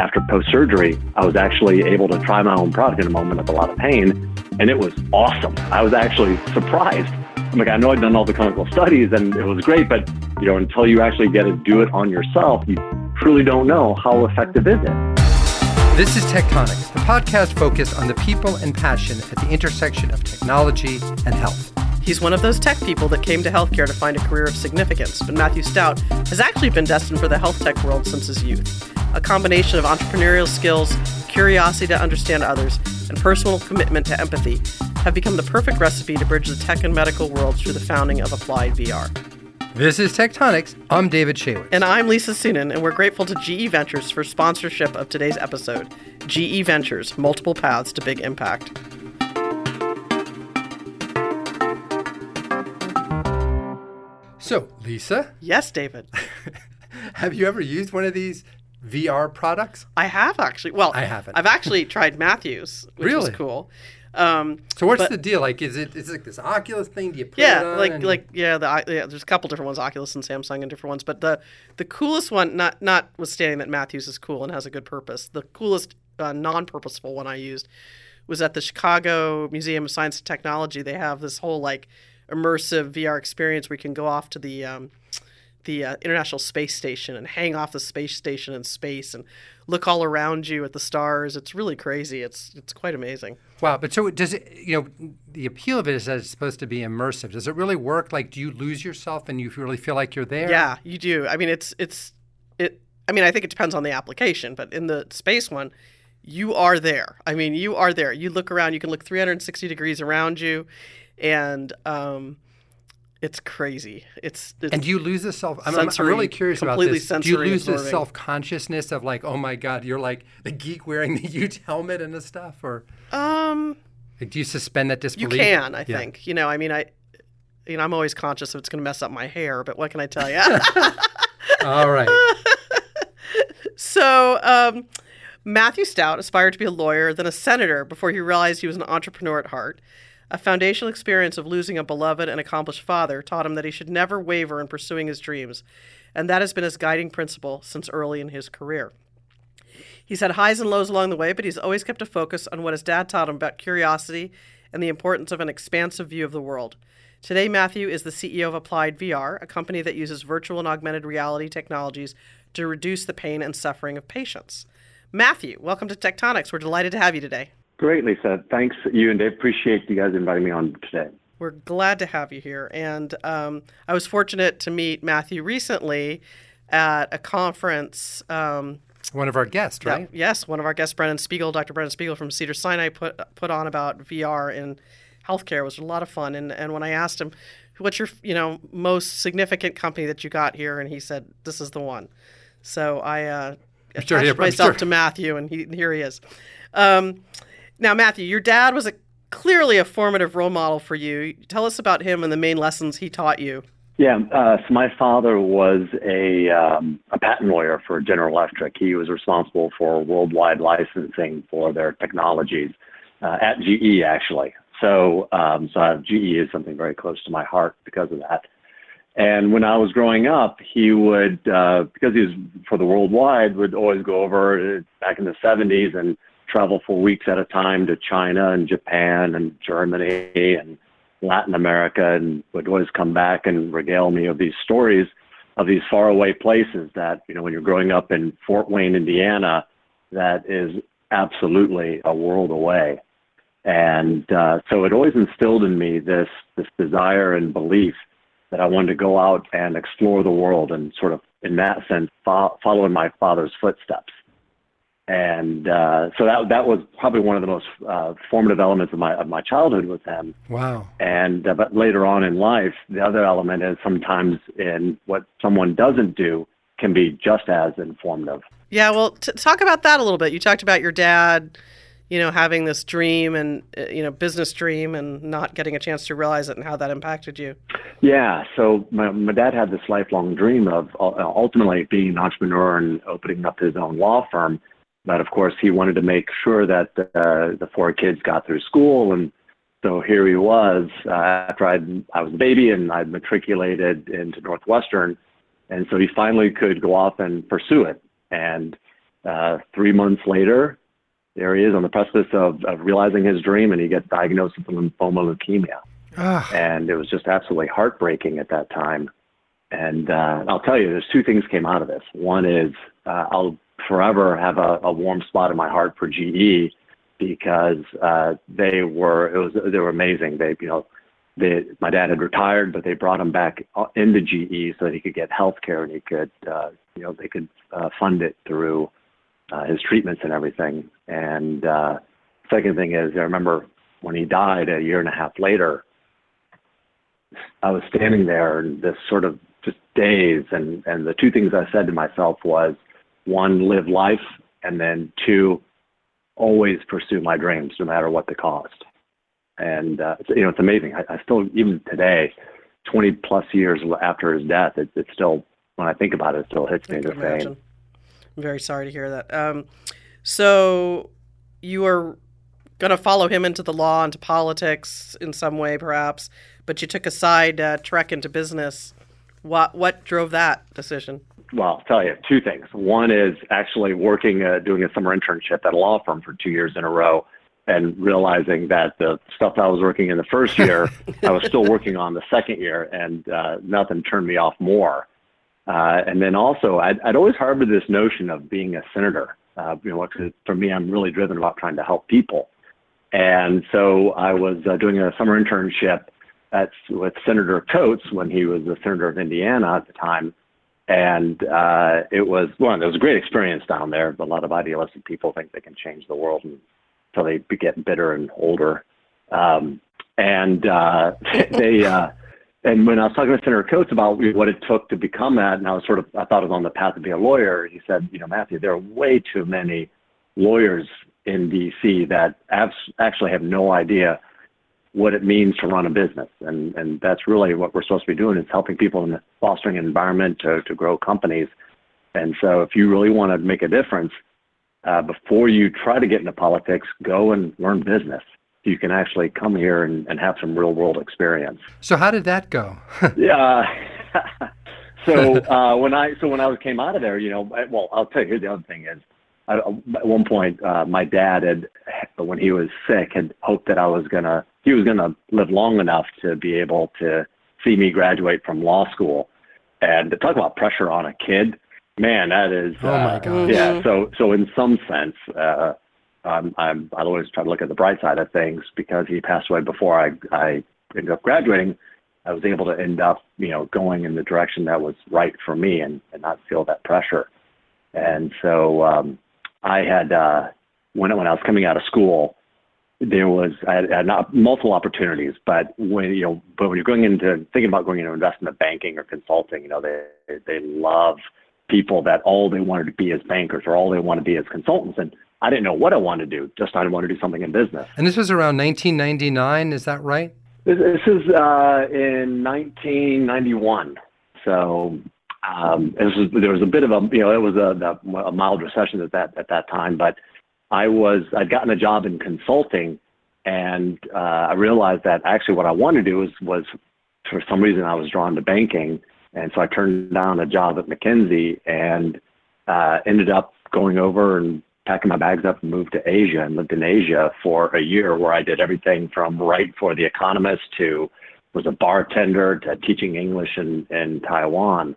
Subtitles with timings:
[0.00, 3.38] after post surgery, I was actually able to try my own product in a moment
[3.38, 5.54] of a lot of pain, and it was awesome.
[5.70, 7.12] I was actually surprised.
[7.36, 10.08] I'm like, I know I'd done all the clinical studies and it was great, but
[10.40, 12.76] you know, until you actually get to do it on yourself, you
[13.18, 15.16] truly don't know how effective is it.
[15.96, 20.10] This is Tech Tonics, the podcast focused on the people and passion at the intersection
[20.12, 21.72] of technology and health.
[22.02, 24.56] He's one of those tech people that came to healthcare to find a career of
[24.56, 25.98] significance, but Matthew Stoudt
[26.28, 28.96] has actually been destined for the health tech world since his youth.
[29.12, 30.94] A combination of entrepreneurial skills,
[31.26, 32.78] curiosity to understand others,
[33.08, 34.60] and personal commitment to empathy
[34.98, 38.20] have become the perfect recipe to bridge the tech and medical worlds through the founding
[38.20, 39.10] of Applied VR.
[39.74, 40.76] This is Tech Tonics.
[40.90, 41.70] I'm David Shaywitz.
[41.72, 45.92] And I'm Lisa Suennen, and we're grateful to GE Ventures for sponsorship of today's episode.
[46.28, 48.78] GE Ventures, multiple paths to big impact.
[54.38, 55.34] So, Lisa?
[55.40, 56.06] Yes, David.
[57.14, 58.44] have you ever used one of these
[58.86, 59.86] VR products?
[59.96, 60.72] I have actually.
[60.72, 61.36] Well, I haven't.
[61.36, 63.30] I've actually tried Matthews, which really?
[63.30, 63.70] was cool.
[64.12, 65.40] Um, so what's but, the deal?
[65.40, 67.12] Like, is it is it like this Oculus thing?
[67.12, 67.78] Do you put yeah, it on?
[67.78, 68.04] like and...
[68.04, 71.04] like yeah, the yeah, there's a couple different ones, Oculus and Samsung, and different ones.
[71.04, 71.40] But the
[71.76, 75.42] the coolest one, not notwithstanding that Matthews is cool and has a good purpose, the
[75.42, 77.68] coolest uh, non-purposeful one I used
[78.26, 80.82] was at the Chicago Museum of Science and Technology.
[80.82, 81.88] They have this whole like
[82.30, 84.90] immersive VR experience where you can go off to the um,
[85.64, 89.24] the uh, International Space Station and hang off the space station in space and
[89.66, 91.36] look all around you at the stars.
[91.36, 92.22] It's really crazy.
[92.22, 93.38] It's it's quite amazing.
[93.60, 94.50] Wow, but so does it?
[94.52, 97.32] You know, the appeal of it is that it's supposed to be immersive.
[97.32, 98.12] Does it really work?
[98.12, 100.50] Like, do you lose yourself and you really feel like you're there?
[100.50, 101.26] Yeah, you do.
[101.26, 102.12] I mean, it's it's
[102.58, 102.80] it.
[103.08, 105.70] I mean, I think it depends on the application, but in the space one,
[106.22, 107.16] you are there.
[107.26, 108.12] I mean, you are there.
[108.12, 108.74] You look around.
[108.74, 110.66] You can look 360 degrees around you,
[111.18, 112.36] and um,
[113.22, 114.04] it's crazy.
[114.22, 115.58] It's, it's and do you lose the self?
[115.66, 117.06] I'm, I'm really curious about this.
[117.08, 120.86] Do you lose the self consciousness of like, oh my god, you're like the geek
[120.86, 123.76] wearing the huge helmet and the stuff, or um,
[124.20, 125.32] like, do you suspend that disbelief?
[125.32, 125.98] You can, I yeah.
[125.98, 126.26] think.
[126.26, 126.86] You know, I mean, I,
[127.66, 129.90] you know, I'm always conscious of it's going to mess up my hair, but what
[129.90, 130.40] can I tell you?
[131.64, 132.08] All right.
[133.76, 134.86] so, um,
[135.44, 138.76] Matthew Stoudt aspired to be a lawyer, then a senator before he realized he was
[138.76, 139.80] an entrepreneur at heart.
[140.32, 143.90] A foundational experience of losing a beloved and accomplished father taught him that he should
[143.90, 145.64] never waver in pursuing his dreams,
[146.14, 148.92] and that has been his guiding principle since early in his career.
[150.04, 152.62] He's had highs and lows along the way, but he's always kept a focus on
[152.62, 154.30] what his dad taught him about curiosity
[154.72, 156.76] and the importance of an expansive view of the world.
[157.22, 161.04] Today, Matthew is the CEO of Applied VR, a company that uses virtual and augmented
[161.04, 162.14] reality technologies
[162.54, 164.64] to reduce the pain and suffering of patients.
[165.12, 166.52] Matthew, welcome to Tech Tonics.
[166.52, 167.50] We're delighted to have you today.
[167.80, 168.44] Great, Lisa.
[168.50, 169.32] Thanks, you and Dave.
[169.32, 171.08] Appreciate you guys inviting me on today.
[171.38, 172.70] We're glad to have you here.
[172.74, 176.20] And um, I was fortunate to meet Matthew recently
[176.68, 178.22] at a conference.
[178.28, 178.80] Um,
[179.14, 180.10] one of our guests, right?
[180.12, 181.72] Yeah, yes, one of our guests, Brennan Spiegel, Dr.
[181.72, 184.78] Brennan Spiegel from Cedar Sinai, put put on about VR in
[185.26, 185.60] healthcare.
[185.60, 186.34] It was a lot of fun.
[186.34, 187.30] And and when I asked him,
[187.78, 191.62] "What's your you know most significant company that you got here?" and he said, "This
[191.62, 192.10] is the one."
[192.60, 193.54] So I uh,
[193.94, 194.74] attached sure, myself sure.
[194.74, 196.20] to Matthew, and he, here he is.
[196.74, 197.24] Um,
[197.80, 198.92] now, Matthew, your dad was a,
[199.30, 201.32] clearly a formative role model for you.
[201.48, 203.62] Tell us about him and the main lessons he taught you.
[203.96, 208.76] Yeah, uh, so my father was a um, a patent lawyer for General Electric.
[208.78, 212.70] He was responsible for worldwide licensing for their technologies
[213.20, 214.54] uh, at GE, actually.
[214.80, 218.46] So, um, so have, GE is something very close to my heart because of that.
[219.16, 222.34] And when I was growing up, he would, uh, because he was
[222.66, 226.16] for the worldwide, would always go over uh, back in the 70s and
[226.50, 230.78] travel for weeks at a time to China and Japan and Germany and
[231.22, 235.06] Latin America and would always come back and regale me of these stories
[235.56, 239.66] of these faraway places that, you know, when you're growing up in Fort Wayne, Indiana,
[240.10, 243.00] that is absolutely a world away.
[243.64, 247.94] And uh, so it always instilled in me this this desire and belief
[248.50, 251.86] that I wanted to go out and explore the world and sort of, in that
[251.86, 254.12] sense, fo- follow in my father's footsteps
[255.08, 258.98] and uh, so that that was probably one of the most uh, formative elements of
[258.98, 260.34] my of my childhood with them.
[260.48, 260.86] Wow!
[261.00, 265.74] And uh, but later on in life, the other element is sometimes in what someone
[265.74, 266.46] doesn't do
[266.78, 268.42] can be just as informative.
[268.70, 270.32] Yeah, well, t- talk about that a little bit.
[270.32, 271.58] You talked about your dad,
[272.08, 275.80] you know, having this dream and uh, you know business dream and not getting a
[275.80, 277.56] chance to realize it and how that impacted you.
[278.00, 282.78] Yeah, so my, my dad had this lifelong dream of uh, ultimately being an entrepreneur
[282.78, 284.60] and opening up his own law firm
[285.04, 288.60] but of course, he wanted to make sure that uh, the four kids got through
[288.60, 289.12] school.
[289.12, 289.32] And
[289.82, 294.40] so here he was uh, after I'd, I was a baby and I'd matriculated into
[294.40, 295.16] Northwestern.
[295.70, 298.02] And so he finally could go off and pursue it.
[298.30, 298.76] And
[299.24, 300.78] uh, three months later,
[301.36, 304.56] there he is on the precipice of, of realizing his dream, and he gets diagnosed
[304.58, 305.80] with lymphoma leukemia.
[306.52, 309.10] And it was just absolutely heartbreaking at that time.
[309.70, 312.02] And uh, I'll tell you, there's two things came out of this.
[312.12, 312.72] One is
[313.06, 313.56] uh, I'll
[313.88, 316.74] forever have a, a warm spot in my heart for GE
[317.18, 320.38] because uh, they were it was they were amazing.
[320.38, 320.86] They you know
[321.36, 324.94] they, my dad had retired, but they brought him back uh, into GE so that
[324.94, 328.22] he could get health care and he could uh, you know they could uh, fund
[328.22, 328.90] it through
[329.52, 330.88] uh, his treatments and everything.
[331.08, 331.98] And uh,
[332.50, 333.66] second thing is, I remember
[334.00, 335.84] when he died a year and a half later,
[337.62, 341.52] I was standing there and this sort of just days, and and the two things
[341.54, 342.74] I said to myself was,
[343.24, 344.20] one, live life,
[344.62, 345.60] and then two,
[346.36, 348.84] always pursue my dreams no matter what the cost.
[349.58, 350.94] And uh, you know, it's amazing.
[350.94, 352.32] I, I still, even today,
[352.90, 355.44] 20 plus years after his death, it, it still,
[355.76, 357.56] when I think about it, it still hits me the same.
[358.36, 359.32] I'm very sorry to hear that.
[359.34, 359.66] Um,
[360.22, 361.10] so
[361.60, 362.16] you are
[362.78, 366.30] going to follow him into the law, into politics in some way, perhaps,
[366.66, 368.94] but you took a side uh, trek into business.
[369.42, 371.22] What what drove that decision?
[371.52, 372.66] Well, I'll tell you two things.
[372.72, 376.50] One is actually working, uh, doing a summer internship at a law firm for two
[376.50, 377.26] years in a row,
[377.66, 380.90] and realizing that the stuff I was working in the first year,
[381.22, 385.08] I was still working on the second year, and uh, nothing turned me off more.
[385.66, 389.36] Uh, and then also, I'd, I'd always harbored this notion of being a senator.
[389.56, 390.08] Uh, you know,
[390.46, 392.48] for me, I'm really driven about trying to help people.
[393.12, 396.06] And so I was uh, doing a summer internship
[396.52, 400.32] at, with Senator Coats when he was the senator of Indiana at the time.
[400.90, 404.16] And uh, it was one, it was a great experience down there.
[404.18, 408.12] A lot of idealistic people think they can change the world until they get bitter
[408.12, 408.84] and older.
[409.30, 409.80] Um,
[410.18, 411.12] and uh,
[411.52, 412.08] they, uh,
[412.64, 415.58] and when I was talking to Senator Coats about what it took to become that,
[415.58, 417.16] and I was sort of, I thought I was on the path to be a
[417.16, 417.68] lawyer.
[417.70, 419.88] He said, you know, Matthew, there are way too many
[420.34, 420.88] lawyers
[421.24, 422.06] in D.C.
[422.06, 422.34] that
[422.98, 424.18] actually have no idea
[424.92, 428.12] what it means to run a business, and and that's really what we're supposed to
[428.12, 431.48] be doing is helping people in fostering an environment to to grow companies.
[432.14, 434.12] And so, if you really want to make a difference,
[434.84, 438.22] uh, before you try to get into politics, go and learn business
[438.64, 441.60] you can actually come here and, and have some real world experience.
[441.80, 442.76] So how did that go?
[443.16, 443.64] yeah.
[445.06, 448.06] so uh, when I so when I came out of there, you know, well, I'll
[448.06, 448.38] tell you.
[448.38, 449.00] The other thing is,
[449.48, 451.68] I, at one point, uh, my dad had,
[452.16, 455.80] when he was sick, had hoped that I was gonna he was gonna live long
[455.80, 457.26] enough to be able to
[457.64, 459.28] see me graduate from law school.
[459.82, 461.58] And to talk about pressure on a kid,
[461.98, 462.76] man, that is.
[462.82, 463.50] Oh my uh, god.
[463.50, 463.82] Yeah.
[463.82, 465.16] So so in some sense.
[465.34, 465.74] Uh,
[466.24, 469.20] um, I'm, I always try to look at the bright side of things because he
[469.20, 470.62] passed away before I, I
[470.96, 471.76] ended up graduating.
[472.26, 475.34] I was able to end up, you know, going in the direction that was right
[475.44, 477.28] for me and, and not feel that pressure.
[477.94, 479.18] And so um,
[479.62, 480.48] I had, uh,
[480.92, 482.36] when, when I was coming out of school,
[483.00, 486.76] there was I had, I had not, multiple opportunities, but when you know, but when
[486.76, 490.04] you're going into thinking about going into investment banking or consulting, you know, they
[490.46, 491.16] they love
[491.68, 494.36] people that all they wanted to be as bankers or all they want to be
[494.36, 494.98] as consultants.
[494.98, 496.50] And I didn't know what I wanted to do.
[496.58, 497.88] Just I wanted to do something in business.
[497.96, 499.72] And this was around 1999.
[499.72, 500.34] Is that right?
[500.64, 503.96] This, this is uh, in 1991.
[504.44, 504.98] So
[505.48, 508.60] um, was, there was a bit of a you know it was a, a mild
[508.62, 510.16] recession at that at that time, but
[510.70, 512.98] I was I'd gotten a job in consulting,
[513.44, 514.18] and uh,
[514.50, 516.64] I realized that actually what I wanted to do was was
[517.28, 519.00] for some reason I was drawn to banking,
[519.34, 522.20] and so I turned down a job at McKinsey and
[522.66, 526.56] uh, ended up going over and packing my bags up and moved to Asia and
[526.56, 530.62] lived in Asia for a year where I did everything from write for The Economist
[530.78, 531.10] to
[531.54, 534.96] was a bartender to teaching English in, in Taiwan.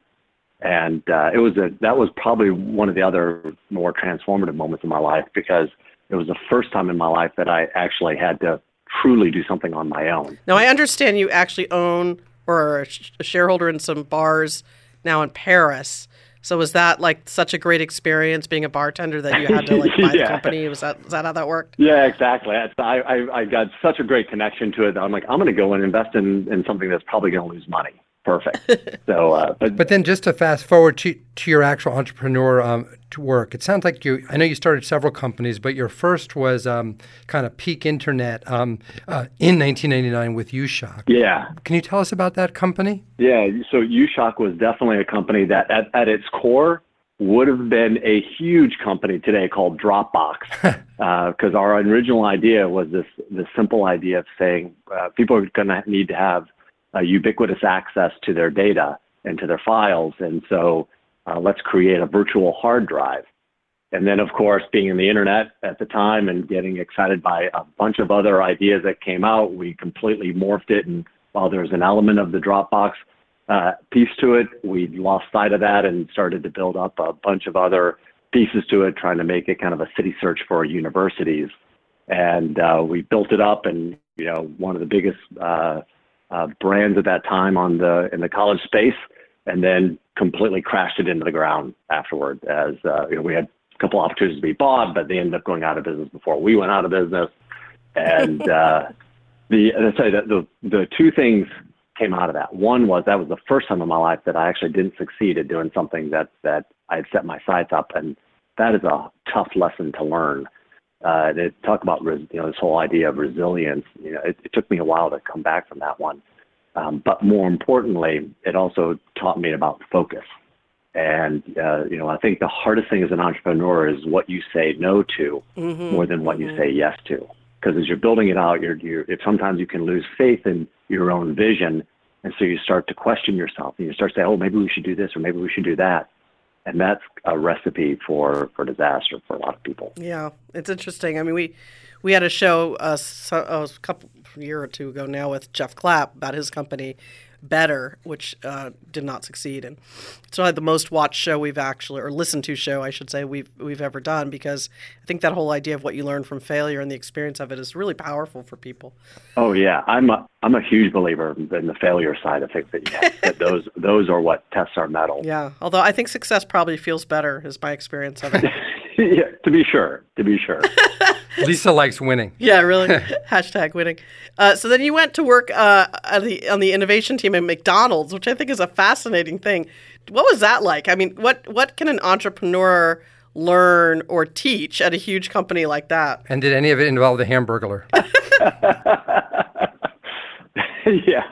[0.64, 4.84] And uh, it was a that was probably one of the other more transformative moments
[4.84, 5.68] in my life because
[6.10, 8.62] it was the first time in my life that I actually had to
[9.02, 10.40] truly do something on my own.
[10.48, 12.88] Now I understand you actually own or are
[13.20, 14.64] a shareholder in some bars
[15.04, 16.08] now in Paris.
[16.42, 19.76] So was that like such a great experience being a bartender that you had to
[19.76, 20.24] like buy yeah.
[20.24, 20.68] the company?
[20.70, 21.76] Was that was that how that worked?
[21.78, 22.56] Yeah, exactly.
[22.56, 24.94] I, I I got such a great connection to it.
[24.94, 27.50] That I'm like, I'm going to go and invest in in something that's probably going
[27.50, 28.98] to lose money perfect.
[29.06, 32.88] so, uh, but but then just to fast forward to to your actual entrepreneur um,
[33.18, 34.26] work, it sounds like you.
[34.30, 38.50] I know you started several companies, but your first was um, kind of peak internet
[38.50, 41.04] um, uh, in 1999 with UShock.
[41.08, 41.50] Yeah.
[41.64, 43.04] Can you tell us about that company?
[43.18, 43.48] Yeah.
[43.72, 46.82] So UShock was definitely a company that, at, at its core,
[47.20, 50.84] would have been a huge company today called Dropbox, because
[51.54, 55.68] uh, our original idea was this this simple idea of saying uh, people are going
[55.68, 56.48] to need to have
[57.02, 60.14] ubiquitous access to their data and to their files.
[60.20, 60.88] And so
[61.26, 63.24] uh, let's create a virtual hard drive.
[63.92, 67.50] And then, of course, being in the internet at the time and getting excited by
[67.54, 70.88] a bunch of other ideas that came out, we completely morphed it.
[70.88, 72.94] And while there's an element of the Dropbox
[73.50, 77.14] uh, piece to it, we lost sight of that and started to build up a
[77.14, 77.98] bunch of other
[78.32, 81.50] pieces to it, trying to make it kind of a city search for universities.
[82.08, 85.20] And uh, we built it up, and you know, one of the biggest
[86.34, 88.96] uh, brands at that time on the in the college space,
[89.46, 92.44] and then completely crashed it into the ground afterward.
[92.46, 95.36] As uh, you know, we had a couple opportunities to be bought, but they ended
[95.36, 97.30] up going out of business before we went out of business.
[97.96, 98.90] And uh,
[99.50, 101.48] the I say that the the two things
[101.98, 102.56] came out of that.
[102.56, 105.38] One was that was the first time in my life that I actually didn't succeed
[105.38, 108.18] at doing something that that I had set my sights up, and
[108.58, 110.48] that is a tough lesson to learn.
[111.04, 114.54] Uh, to talk about you know this whole idea of resilience, you know, it, it
[114.54, 116.22] took me a while to come back from that one.
[116.76, 120.24] Um, but more importantly, it also taught me about focus.
[120.96, 124.42] And uh, you know, I think the hardest thing as an entrepreneur is what you
[124.54, 125.92] say no to mm-hmm.
[125.92, 126.52] more than what mm-hmm.
[126.52, 127.28] you say yes to.
[127.60, 130.68] Because as you're building it out, you're, you're if sometimes you can lose faith in
[130.90, 131.84] your own vision,
[132.24, 134.70] and so you start to question yourself, and you start to say, "Oh, maybe we
[134.70, 136.10] should do this, or maybe we should do that."
[136.66, 139.94] And that's a recipe for for disaster for a lot of people.
[139.98, 141.20] Yeah, it's interesting.
[141.20, 141.56] I mean, we
[142.02, 145.76] we had a show uh, so, a couple year or two ago now with Jeff
[145.76, 146.96] Clapp about his company
[147.44, 149.78] Better, which uh, did not succeed, and
[150.26, 153.26] it's probably the most watched show we've actually or listened to show I should say
[153.26, 154.70] we've we've ever done because
[155.02, 157.52] I think that whole idea of what you learn from failure and the experience of
[157.52, 158.94] it is really powerful for people.
[159.36, 162.90] Oh yeah, I'm a I'm a huge believer in the failure side of things that,
[162.90, 165.22] you know, that those those are what tests our mettle.
[165.24, 168.46] Yeah, although I think success probably feels better is my experience of it.
[168.98, 170.62] yeah, to be sure, to be sure.
[171.46, 172.32] Lisa likes winning.
[172.38, 172.88] Yeah, really.
[173.30, 173.98] Hashtag winning.
[174.38, 175.88] Uh, so then you went to work uh,
[176.20, 179.66] the, on the innovation team at McDonald's, which I think is a fascinating thing.
[180.10, 180.88] What was that like?
[180.90, 183.02] I mean, what what can an entrepreneur
[183.36, 186.24] learn or teach at a huge company like that?
[186.28, 187.84] And did any of it involve the Hamburglar?
[190.86, 191.24] yeah.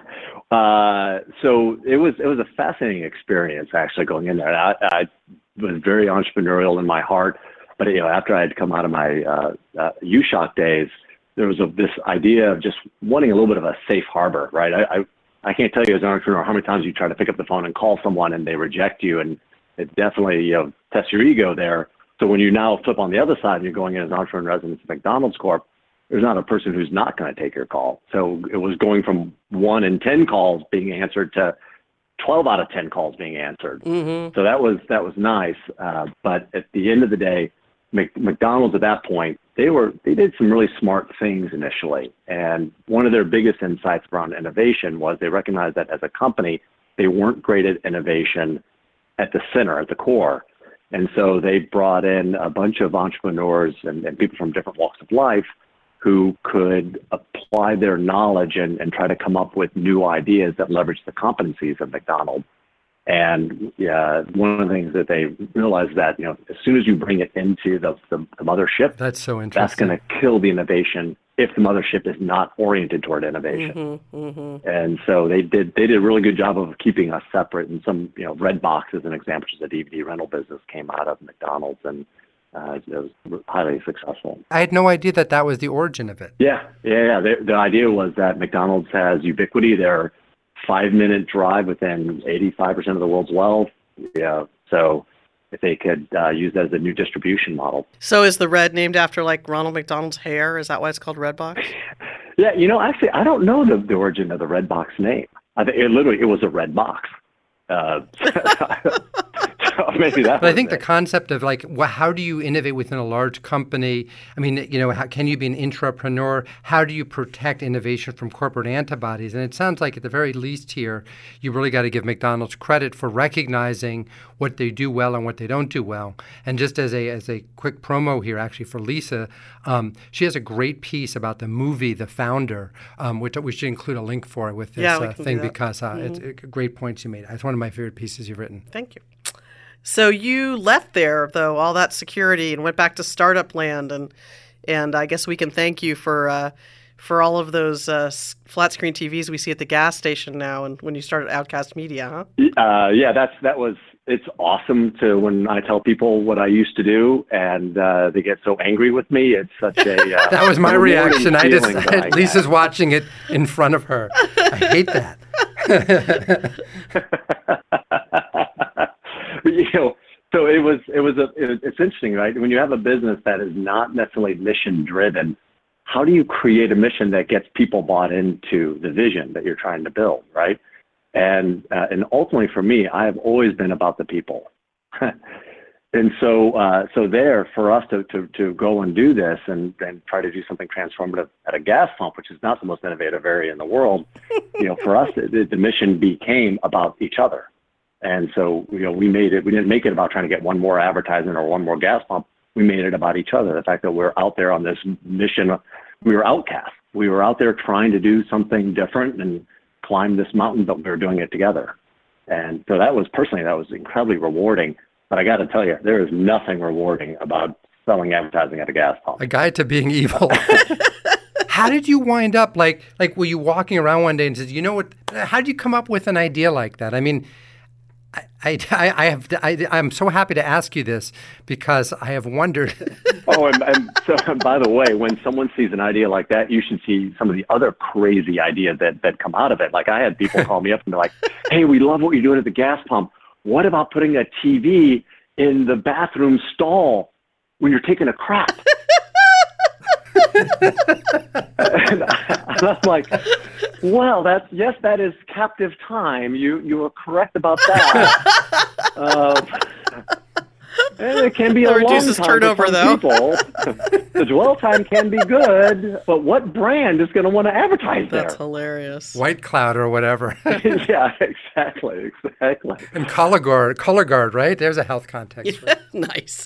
[0.52, 4.54] Uh, so it was it was a fascinating experience actually going in there.
[4.54, 5.08] I, I
[5.58, 7.40] was very entrepreneurial in my heart.
[7.82, 10.88] But you know, after I had come out of my uh, uh, USHOC days,
[11.36, 14.52] there was a, this idea of just wanting a little bit of a safe harbor,
[14.54, 14.72] right?
[14.72, 15.06] I, I
[15.50, 17.38] I can't tell you as an entrepreneur how many times you try to pick up
[17.38, 19.40] the phone and call someone and they reject you, and
[19.80, 21.90] it definitely you know tests your ego there.
[22.20, 24.14] So when you now flip on the other side and you're going in as an
[24.14, 25.66] entrepreneur in residence at McDonald's Corp,
[26.12, 28.04] there's not a person who's not going to take your call.
[28.12, 31.58] So it was going from one in ten calls being answered to
[32.24, 33.82] 12 out of 10 calls being answered.
[33.84, 34.36] Mm-hmm.
[34.36, 35.56] So that was that was nice.
[35.80, 37.52] Uh, but at the end of the day,
[37.92, 43.06] McDonald's at that point, they were they did some really smart things initially, and one
[43.06, 46.62] of their biggest insights around innovation was they recognized that as a company,
[46.98, 48.64] they weren't great at innovation
[49.20, 50.46] at the center, at the core,
[50.92, 55.00] and so they brought in a bunch of entrepreneurs and, and people from different walks
[55.02, 55.46] of life
[55.98, 60.72] who could apply their knowledge and, and try to come up with new ideas that
[60.72, 62.46] leverage the competencies of McDonald's
[63.12, 66.88] and yeah, one of the things that they realize that you know, as soon as
[66.88, 69.62] you bring it into the the, the mothership, that's so interesting.
[69.62, 73.74] That's going to kill the innovation if the mothership is not oriented toward innovation.
[73.74, 74.68] Mm-hmm, mm-hmm.
[74.68, 77.68] And so they did they did a really good job of keeping us separate.
[77.68, 80.90] And some you know, Redbox as an example, which is a DVD rental business, came
[80.92, 82.06] out of McDonald's and.
[82.54, 84.38] Uh, it was highly successful.
[84.52, 86.34] I had no idea that that was the origin of it.
[86.38, 87.20] Yeah, yeah, yeah.
[87.22, 89.78] The, the idea was that McDonald's has ubiquity.
[89.78, 90.12] They're
[90.68, 93.70] five minute drive within 85% of the world's wealth.
[94.16, 94.46] Yeah.
[94.70, 95.06] So
[95.52, 97.88] if they could uh, use that as a new distribution model.
[98.00, 100.58] So is the red named after like Ronald McDonald's hair?
[100.58, 101.64] Is that why it's called Redbox?
[102.38, 102.54] yeah.
[102.54, 105.28] You know, actually, I don't know the, the origin of the Redbox name.
[105.58, 107.10] I think it literally, it was a red box.
[107.70, 108.02] Uh,
[110.00, 110.42] maybe that.
[110.42, 110.72] But I think it.
[110.72, 114.08] the concept of like, well, how do you innovate within a large company?
[114.38, 116.46] I mean, you know, how, can you be an intrapreneur?
[116.64, 119.34] How do you protect innovation from corporate antibodies?
[119.34, 121.04] And it sounds like at the very least here,
[121.42, 125.38] you really got to give McDonald's credit for recognizing what they do well and what
[125.38, 126.16] they don't do well.
[126.46, 129.30] And just as a as a quick promo here, actually for Lisa,
[129.66, 133.68] um, she has a great piece about the movie The Founder, um, which we should
[133.68, 136.30] include a link for with this yeah, uh, thing because uh, mm-hmm.
[136.30, 137.26] it's great points you made.
[137.30, 138.64] It's one of my favorite pieces you've written.
[138.72, 139.02] Thank you.
[139.84, 144.14] So you left there though, all that security, and went back to startup land, and
[144.68, 146.30] and I guess we can thank you for.
[146.30, 146.52] Uh,
[146.98, 148.12] for all of those uh,
[148.46, 151.76] flat screen TVs we see at the gas station now, and when you started Outcast
[151.76, 152.62] Media, huh?
[152.62, 153.76] Uh, yeah, that's that was
[154.08, 158.22] it's awesome to when I tell people what I used to do and uh, they
[158.22, 159.34] get so angry with me.
[159.34, 161.36] It's such a uh, that was my reaction.
[161.36, 164.10] I just I Lisa's watching it in front of her.
[164.38, 165.18] I hate that.
[169.58, 169.96] you know,
[170.34, 172.40] so it was it was a it's interesting, right?
[172.40, 175.36] When you have a business that is not necessarily mission driven,
[175.84, 179.56] how do you create a mission that gets people bought into the vision that you're
[179.56, 180.60] trying to build, right?
[181.14, 184.52] And uh, and ultimately for me, I have always been about the people.
[185.02, 189.74] and so uh, so there for us to, to to go and do this and
[189.82, 192.86] and try to do something transformative at a gas pump, which is not the most
[192.86, 194.06] innovative area in the world,
[194.60, 197.51] you know, for us the, the mission became about each other.
[198.02, 199.46] And so you know we made it.
[199.46, 202.02] We didn't make it about trying to get one more advertisement or one more gas
[202.08, 202.26] pump.
[202.56, 203.54] We made it about each other.
[203.54, 205.52] The fact that we're out there on this mission,
[206.04, 206.74] we were outcasts.
[206.94, 209.46] We were out there trying to do something different and
[209.86, 211.76] climb this mountain, but we were doing it together.
[212.28, 214.76] And so that was personally that was incredibly rewarding
[215.12, 218.74] but I got to tell you, there is nothing rewarding about selling advertising at a
[218.74, 219.20] gas pump.
[219.20, 220.32] A guide to being evil.
[221.50, 224.50] how did you wind up like like were you walking around one day and said,
[224.50, 224.96] you know what?
[225.12, 226.94] How did you come up with an idea like that?
[226.94, 227.28] I mean,
[228.14, 231.14] I, I, I have I, I'm so happy to ask you this
[231.46, 232.74] because I have wondered.
[233.28, 236.52] oh, and, and so and by the way, when someone sees an idea like that,
[236.52, 239.72] you should see some of the other crazy ideas that that come out of it.
[239.72, 241.12] Like I had people call me up and be like,
[241.50, 243.12] "Hey, we love what you're doing at the gas pump.
[243.44, 245.04] What about putting a TV
[245.38, 247.14] in the bathroom stall
[247.60, 248.52] when you're taking a crap?
[251.58, 252.04] and
[252.64, 253.08] I'm like,
[253.84, 256.36] well, that's yes, that is captive time.
[256.36, 258.78] You you are correct about that.
[258.96, 259.42] uh,
[261.00, 262.98] it can be a long time turnover, for though.
[262.98, 263.30] people.
[264.14, 268.10] the dwell time can be good, but what brand is going to want to advertise
[268.10, 268.24] there?
[268.24, 269.16] That's hilarious.
[269.16, 270.38] White Cloud or whatever.
[270.46, 272.78] yeah, exactly, exactly.
[272.94, 274.58] And Cologuard, Color Guard, right?
[274.58, 275.60] There's a health context.
[275.66, 276.46] Yeah, nice.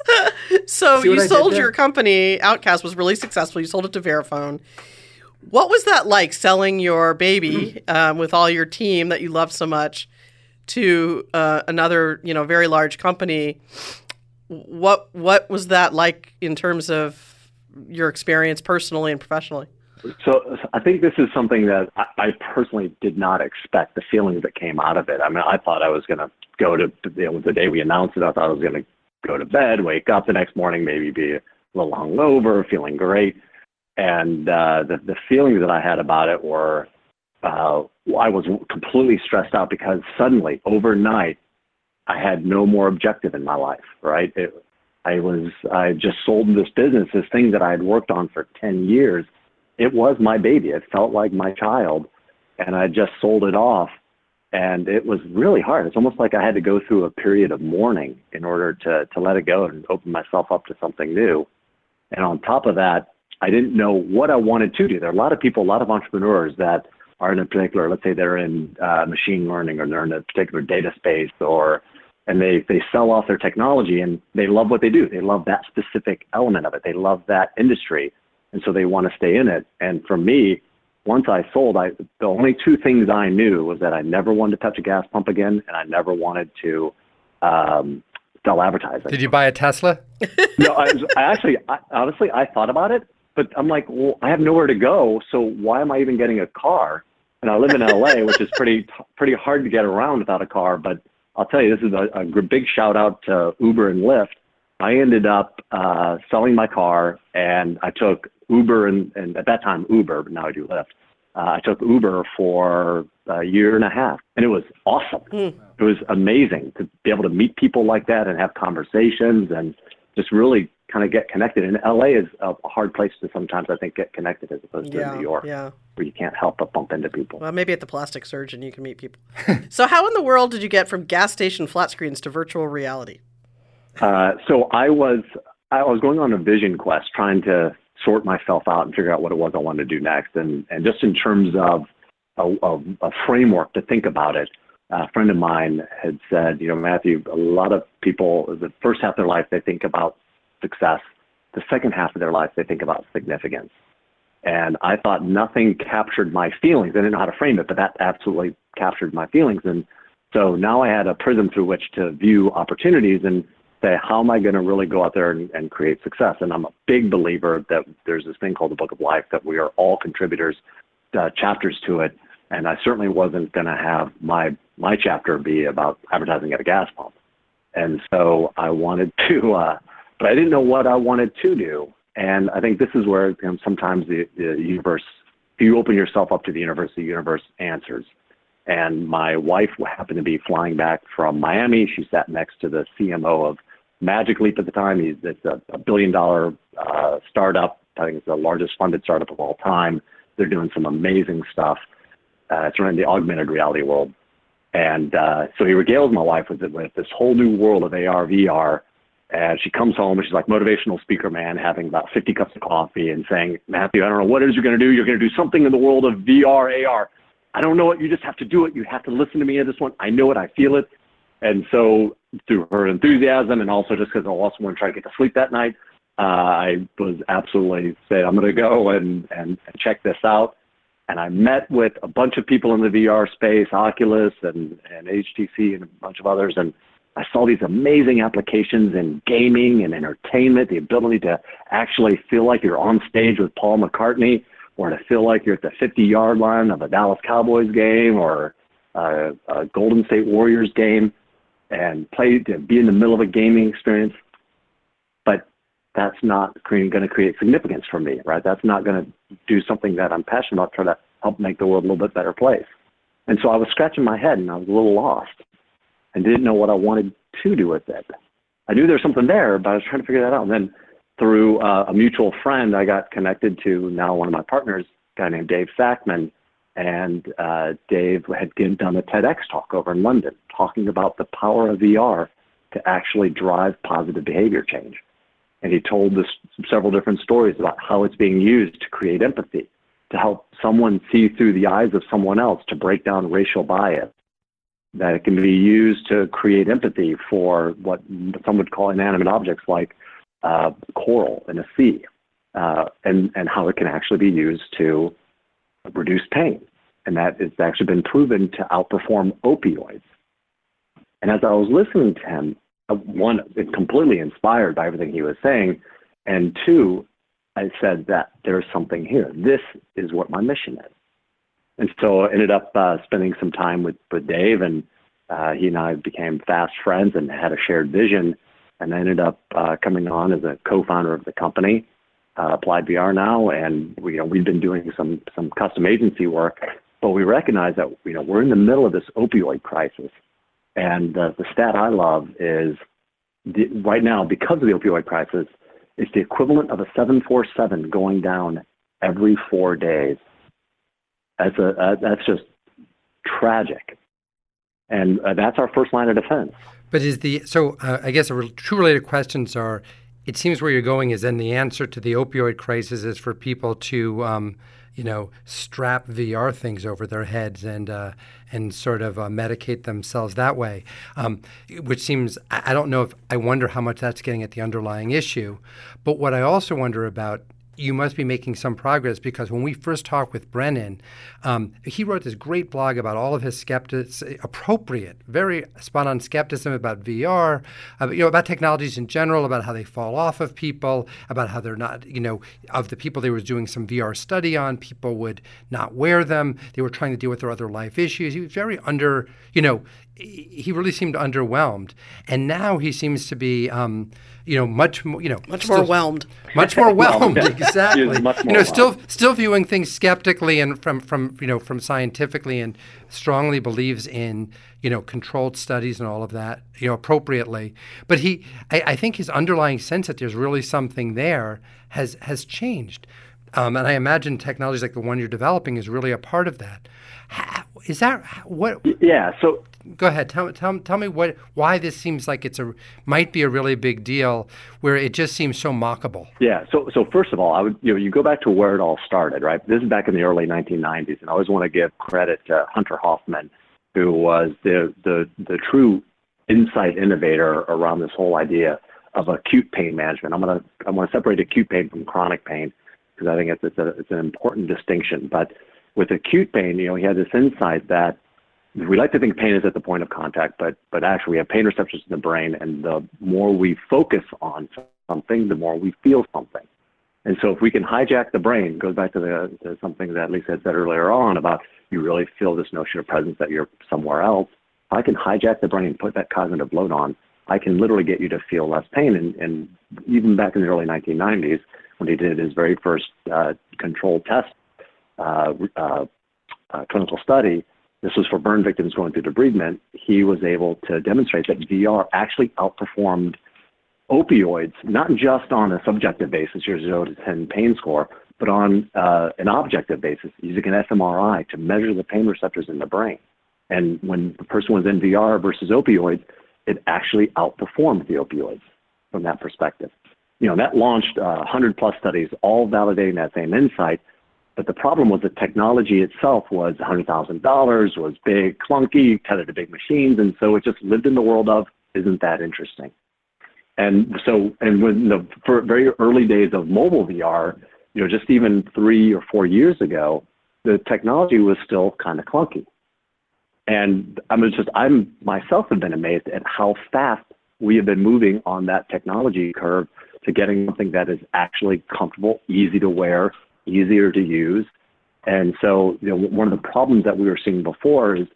[0.68, 2.42] so you sold your company.
[2.42, 3.62] Outcast was really successful.
[3.62, 4.60] You sold it to Verifone.
[5.50, 9.54] What was that like selling your baby um, with all your team that you loved
[9.54, 10.10] so much
[10.68, 13.60] to uh, another, you know, very large company?
[14.48, 17.50] What what was that like in terms of
[17.88, 19.68] your experience personally and professionally?
[20.24, 23.96] So I think this is something that I, personally did not expect.
[23.96, 25.20] The feelings that came out of it.
[25.20, 26.30] I mean, I thought I was going to
[26.60, 28.22] go to you know, the day we announced it.
[28.22, 28.86] I thought I was going to
[29.26, 31.42] go to bed, wake up the next morning, maybe be a
[31.74, 33.36] little hungover, feeling great.
[33.98, 36.88] And uh, the the feelings that I had about it were
[37.42, 37.84] uh,
[38.20, 41.38] I was completely stressed out because suddenly overnight
[42.08, 44.32] I had no more objective in my life, right?
[44.36, 44.54] It,
[45.06, 48.48] I was, I just sold this business, this thing that I had worked on for
[48.60, 49.26] 10 years.
[49.78, 50.70] It was my baby.
[50.70, 52.08] It felt like my child.
[52.58, 53.90] And I just sold it off.
[54.52, 55.86] And it was really hard.
[55.86, 59.06] It's almost like I had to go through a period of mourning in order to,
[59.14, 61.46] to let it go and open myself up to something new.
[62.12, 63.10] And on top of that,
[63.42, 65.00] I didn't know what I wanted to do.
[65.00, 66.88] There are a lot of people, a lot of entrepreneurs that
[67.20, 70.22] are in a particular, let's say they're in uh, machine learning or they're in a
[70.22, 71.82] particular data space or
[72.28, 75.08] and they they sell off their technology and they love what they do.
[75.08, 76.82] They love that specific element of it.
[76.84, 78.14] They love that industry,
[78.52, 79.66] and so they want to stay in it.
[79.80, 80.62] And for me,
[81.06, 84.58] once I sold, I the only two things I knew was that I never wanted
[84.58, 86.94] to touch a gas pump again, and I never wanted to
[87.42, 88.04] um,
[88.44, 89.10] sell advertising.
[89.10, 90.00] Did you buy a Tesla?
[90.58, 93.04] no, I, I actually, I, honestly, I thought about it,
[93.36, 96.40] but I'm like, well, I have nowhere to go, so why am I even getting
[96.40, 97.04] a car?
[97.42, 100.48] And I live in LA, which is pretty pretty hard to get around without a
[100.48, 100.98] car, but
[101.38, 104.36] I'll tell you, this is a, a big shout out to Uber and Lyft.
[104.80, 109.64] I ended up uh, selling my car, and I took Uber and, and at that
[109.64, 110.86] time Uber, but now I do Lyft.
[111.36, 115.22] Uh, I took Uber for a year and a half, and it was awesome.
[115.32, 115.54] Mm.
[115.80, 119.76] It was amazing to be able to meet people like that and have conversations and
[120.16, 121.66] just really kind of get connected.
[121.66, 124.98] And LA is a hard place to sometimes, I think, get connected as opposed to
[124.98, 125.72] yeah, New York, yeah.
[125.96, 127.40] where you can't help but bump into people.
[127.40, 129.20] Well, maybe at the plastic surgeon you can meet people.
[129.70, 132.70] so, how in the world did you get from gas station flat screens to virtual
[132.70, 133.20] reality?
[134.00, 135.20] Uh, so I was
[135.70, 139.22] I was going on a vision quest, trying to sort myself out and figure out
[139.22, 141.84] what it was I wanted to do next, and and just in terms of
[142.38, 144.50] a, a, a framework to think about it.
[144.92, 149.02] A friend of mine had said, you know, Matthew, a lot of people, the first
[149.02, 150.16] half of their life, they think about
[150.66, 151.00] success.
[151.54, 153.70] The second half of their life, they think about significance.
[154.44, 156.94] And I thought nothing captured my feelings.
[156.96, 159.62] I didn't know how to frame it, but that absolutely captured my feelings.
[159.64, 159.86] And
[160.34, 163.44] so now I had a prism through which to view opportunities and
[163.82, 166.36] say, how am I going to really go out there and, and create success?
[166.42, 169.46] And I'm a big believer that there's this thing called the Book of Life, that
[169.46, 170.56] we are all contributors,
[171.18, 172.18] uh, chapters to it.
[172.52, 176.64] And I certainly wasn't going to have my my chapter be about advertising at a
[176.64, 177.16] gas pump.
[177.76, 179.78] And so I wanted to uh,
[180.20, 181.94] but I didn't know what I wanted to do.
[182.16, 185.04] And I think this is where you know, sometimes the, the universe,
[185.56, 188.06] if you open yourself up to the universe, the universe answers.
[188.68, 191.92] And my wife happened to be flying back from Miami.
[191.96, 193.58] She sat next to the CMO of
[194.02, 195.00] Magic Leap at the time.
[195.00, 197.80] He's it's a, a billion dollar uh, startup.
[197.98, 200.02] I think it's the largest funded startup of all time.
[200.38, 201.78] They're doing some amazing stuff.
[202.50, 204.14] Uh, it's running the augmented reality world.
[204.74, 208.28] And uh, so he regales my wife with, with this whole new world of AR,
[208.28, 208.82] VR.
[209.32, 212.62] And she comes home and she's like motivational speaker man, having about 50 cups of
[212.62, 214.92] coffee and saying, Matthew, I don't know what it is you're going to do.
[214.92, 217.10] You're going to do something in the world of VR, AR.
[217.54, 218.00] I don't know it.
[218.00, 218.76] You just have to do it.
[218.76, 219.94] You have to listen to me in this one.
[220.00, 220.38] I know it.
[220.38, 220.88] I feel it.
[221.42, 222.16] And so
[222.48, 225.12] through her enthusiasm and also just because I also want to try to get to
[225.18, 225.76] sleep that night,
[226.20, 230.56] uh, I was absolutely said, I'm going to go and, and, check this out
[231.08, 235.08] and I met with a bunch of people in the VR space, Oculus and, and
[235.08, 236.74] HTC and a bunch of others, and
[237.18, 241.40] I saw these amazing applications in gaming and entertainment, the ability to
[241.72, 244.44] actually feel like you're on stage with Paul McCartney,
[244.78, 248.16] or to feel like you're at the 50 yard line of a Dallas Cowboys game
[248.18, 248.54] or
[248.96, 251.14] a, a Golden State Warriors game,
[251.70, 254.14] and play to be in the middle of a gaming experience.
[255.24, 255.48] But
[255.96, 258.44] that's not going to create significance for me, right?
[258.44, 261.68] That's not going to do something that I'm passionate about, try to help make the
[261.68, 262.66] world a little bit better place.
[263.28, 265.32] And so I was scratching my head and I was a little lost
[266.16, 268.06] and didn't know what I wanted to do with it.
[268.68, 270.44] I knew there was something there, but I was trying to figure that out.
[270.44, 270.74] And then
[271.20, 274.86] through uh, a mutual friend, I got connected to now one of my partners,
[275.18, 276.32] a guy named Dave Sackman.
[276.76, 281.70] And uh, Dave had done a TEDx talk over in London talking about the power
[281.70, 282.28] of VR
[282.74, 284.96] to actually drive positive behavior change.
[285.62, 286.26] And he told us
[286.70, 289.70] several different stories about how it's being used to create empathy,
[290.12, 294.10] to help someone see through the eyes of someone else, to break down racial bias.
[294.98, 298.02] That it can be used to create empathy for what
[298.46, 299.96] some would call inanimate objects like
[300.44, 302.06] uh, coral in a sea,
[302.54, 305.14] uh, and, and how it can actually be used to
[305.94, 306.62] reduce pain.
[307.06, 310.02] And that has actually been proven to outperform opioids.
[311.22, 312.56] And as I was listening to him,
[312.88, 313.42] one,
[313.74, 315.82] completely inspired by everything he was saying,
[316.26, 317.06] and two,
[317.56, 319.32] I said that there's something here.
[319.36, 319.62] This
[319.96, 320.95] is what my mission is.
[321.78, 324.84] And so I ended up uh, spending some time with, with Dave, and
[325.30, 328.36] uh, he and I became fast friends and had a shared vision.
[328.80, 331.88] And I ended up uh, coming on as a co-founder of the company,
[332.38, 336.28] uh, Applied VR now, and we, you know we've been doing some some custom agency
[336.28, 336.60] work,
[337.02, 340.12] but we recognize that you know we're in the middle of this opioid crisis,
[340.76, 342.76] and the, stat I love is
[343.46, 345.48] the, right now, because of the opioid crisis,
[345.98, 348.66] it's the equivalent of a 747 going down
[349.02, 350.18] every four days.
[351.40, 352.44] That's, a, that's just
[353.26, 353.98] tragic.
[354.90, 356.54] And uh, that's our first line of defense.
[356.92, 359.82] But is the so uh, I guess two related questions are
[360.26, 363.34] it seems where you're going is then the answer to the opioid crisis is for
[363.34, 364.56] people to um,
[364.96, 368.14] you know, strap VR things over their heads and uh,
[368.52, 370.86] and sort of uh, medicate themselves that way,
[371.18, 371.42] um,
[371.82, 375.12] which seems I don't know if I wonder how much that's getting at the underlying
[375.12, 375.58] issue,
[376.04, 377.44] but what I also wonder about
[377.78, 381.02] you must be making some progress because when we first talked with Brennan,
[381.44, 386.20] um, he wrote this great blog about all of his skeptics, appropriate, very spot on
[386.20, 387.64] skepticism about VR,
[388.02, 391.50] uh, you know, about technologies in general, about how they fall off of people, about
[391.50, 394.78] how they're not, you know, of the people they were doing some VR study on,
[394.78, 396.58] people would not wear them.
[396.74, 398.34] They were trying to deal with their other life issues.
[398.34, 399.84] He was very under, you know,
[400.18, 401.92] he really seemed underwhelmed,
[402.28, 404.12] and now he seems to be, um,
[404.46, 408.06] you know, much more, you know, much still, more whelmed, much more whelmed, exactly.
[408.06, 408.68] More you know, whelmed.
[408.68, 412.78] still still viewing things skeptically and from from you know from scientifically, and
[413.10, 417.74] strongly believes in you know controlled studies and all of that, you know, appropriately.
[418.08, 422.46] But he, I, I think his underlying sense that there's really something there has has
[422.46, 423.08] changed.
[423.56, 426.58] Um, and I imagine technologies like the one you're developing is really a part of
[426.60, 426.88] that.
[427.88, 428.82] Is that what?
[429.00, 429.34] Yeah.
[429.42, 429.64] So
[429.98, 430.30] go ahead.
[430.30, 432.74] Tell, tell, tell me what why this seems like it's a
[433.06, 434.48] might be a really big deal
[434.82, 436.28] where it just seems so mockable.
[436.40, 436.66] Yeah.
[436.72, 438.82] So so first of all, I would you know you go back to where it
[438.82, 439.66] all started, right?
[439.68, 442.66] This is back in the early 1990s, and I always want to give credit to
[442.74, 443.50] Hunter Hoffman,
[443.94, 446.02] who was the the the true
[446.48, 448.80] insight innovator around this whole idea
[449.14, 450.34] of acute pain management.
[450.34, 452.74] I'm gonna I'm gonna separate acute pain from chronic pain
[453.16, 455.54] because I think it's it's, a, it's an important distinction, but
[455.96, 458.18] with acute pain, you know, he had this insight that
[458.76, 461.38] we like to think pain is at the point of contact, but but actually we
[461.38, 464.68] have pain receptors in the brain, and the more we focus on
[465.08, 466.66] something, the more we feel something.
[467.24, 470.30] And so if we can hijack the brain, goes back to the to something that
[470.30, 473.70] Lisa had said earlier on about you really feel this notion of presence that you're
[473.90, 474.50] somewhere else.
[474.92, 477.16] I can hijack the brain, and put that cognitive load on,
[477.48, 479.16] I can literally get you to feel less pain.
[479.16, 479.70] And, and
[480.08, 481.60] even back in the early 1990s,
[481.98, 484.54] when he did his very first uh, controlled test
[485.18, 486.06] uh, uh,
[486.72, 487.64] uh, clinical study,
[488.06, 492.06] this was for burn victims going through debridement, he was able to demonstrate that VR
[492.14, 493.34] actually outperformed
[494.12, 498.08] opioids, not just on a subjective basis, your zero to 10 pain score,
[498.40, 502.78] but on uh, an objective basis, using an fMRI to measure the pain receptors in
[502.78, 503.18] the brain.
[503.72, 506.24] And when the person was in VR versus opioids,
[506.68, 508.62] it actually outperformed the opioids
[509.12, 509.90] from that perspective.
[510.40, 514.00] You know, that launched uh, 100 plus studies, all validating that same insight.
[514.56, 519.70] But the problem was the technology itself was $100,000, was big, clunky, tethered to big
[519.70, 522.92] machines, and so it just lived in the world of, isn't that interesting?
[523.78, 525.28] And so, and when the
[525.66, 527.60] very early days of mobile VR,
[527.94, 530.24] you know, just even three or four years ago,
[530.64, 532.66] the technology was still kind of clunky.
[533.68, 537.26] And I'm just, I'm myself have been amazed at how fast
[537.60, 539.88] we have been moving on that technology curve
[540.24, 543.32] to getting something that is actually comfortable, easy to wear,
[543.66, 544.66] easier to use.
[545.26, 548.28] And so, you know, one of the problems that we were seeing before is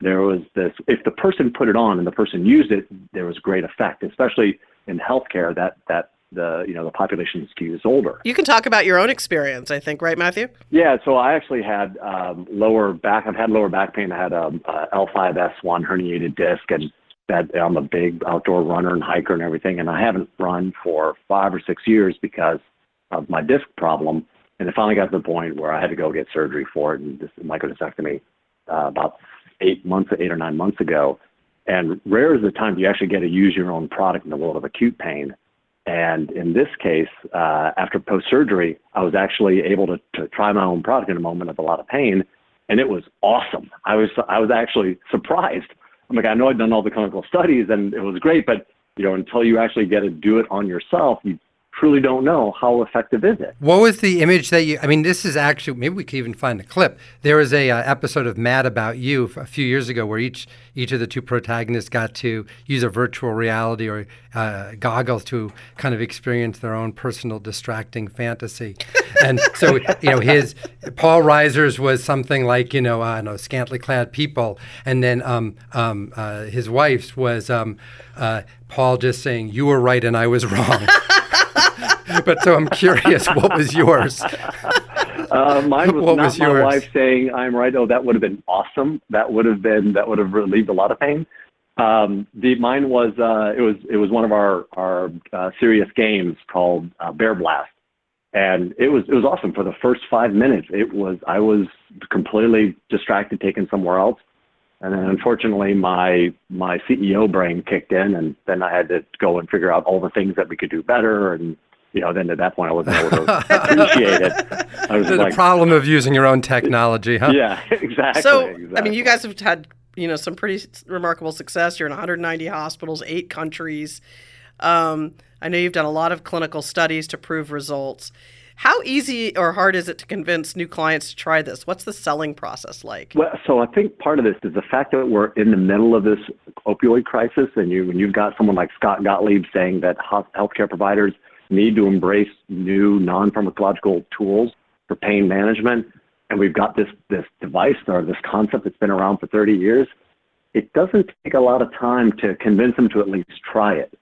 [0.00, 3.26] there was this, if the person put it on and the person used it, there
[3.26, 8.20] was great effect, especially in healthcare that, that the you know the population skews older.
[8.24, 10.48] You can talk about your own experience, I think, right, Matthew?
[10.70, 13.24] Yeah, so I actually had um, lower back.
[13.26, 14.12] I've had lower back pain.
[14.12, 16.92] I had a, a L5S1 herniated disc, and
[17.28, 21.14] that I'm a big outdoor runner and hiker and everything, and I haven't run for
[21.28, 22.58] five or six years because
[23.10, 24.26] of my disc problem.
[24.58, 26.94] And it finally got to the point where I had to go get surgery for
[26.94, 28.20] it and this microdiscectomy
[28.70, 29.16] uh, about
[29.60, 31.18] eight months, eight or nine months ago.
[31.66, 34.36] And rare is the time you actually get to use your own product in the
[34.36, 35.34] world of acute pain.
[35.86, 40.52] And in this case, uh, after post surgery, I was actually able to, to try
[40.52, 42.24] my own product in a moment of a lot of pain,
[42.68, 43.70] and it was awesome.
[43.86, 45.72] I was I was actually surprised.
[46.10, 48.66] I'm like, I know I've done all the clinical studies, and it was great, but
[48.98, 51.38] you know, until you actually get to do it on yourself, you
[51.78, 53.54] truly don't know how effective is it.
[53.60, 54.78] What was the image that you?
[54.82, 56.98] I mean, this is actually maybe we could even find the clip.
[57.22, 60.48] There was a uh, episode of Mad About You a few years ago where each
[60.74, 65.52] each of the two protagonists got to use a virtual reality or uh, goggles to
[65.76, 68.76] kind of experience their own personal distracting fantasy.
[69.24, 70.54] and so you know, his
[70.96, 75.22] Paul Reiser's was something like you know, I don't know, scantily clad people, and then
[75.22, 77.76] um, um, uh, his wife's was um,
[78.16, 80.86] uh, Paul just saying, "You were right and I was wrong."
[82.24, 84.22] but so I'm curious, what was yours?
[85.30, 86.64] Uh, mine was what not was my yours?
[86.64, 89.02] wife saying, "I'm right." Oh, that would have been awesome.
[89.10, 91.26] That would have been that would have relieved a lot of pain.
[91.76, 95.88] Um, the mine was uh, it was it was one of our our uh, serious
[95.94, 97.70] games called uh, Bear Blast,
[98.32, 99.52] and it was it was awesome.
[99.52, 101.66] For the first five minutes, it was I was
[102.10, 104.18] completely distracted, taken somewhere else,
[104.80, 109.38] and then unfortunately my my CEO brain kicked in, and then I had to go
[109.38, 111.56] and figure out all the things that we could do better and
[111.92, 114.32] you know, then at that point I wasn't able to appreciate it.
[114.90, 117.32] I was the like, problem of using your own technology, huh?
[117.34, 118.22] Yeah, exactly.
[118.22, 118.76] So, exactly.
[118.76, 121.78] I mean, you guys have had you know some pretty remarkable success.
[121.78, 124.00] You're in 190 hospitals, eight countries.
[124.60, 128.12] Um, I know you've done a lot of clinical studies to prove results.
[128.56, 131.64] How easy or hard is it to convince new clients to try this?
[131.64, 133.12] What's the selling process like?
[133.14, 135.94] Well, so I think part of this is the fact that we're in the middle
[135.94, 136.18] of this
[136.66, 141.14] opioid crisis, and you when you've got someone like Scott Gottlieb saying that healthcare providers
[141.50, 144.52] need to embrace new non-pharmacological tools
[144.86, 145.86] for pain management,
[146.30, 149.88] and we've got this this device or this concept that's been around for 30 years,
[150.54, 153.98] it doesn't take a lot of time to convince them to at least try it.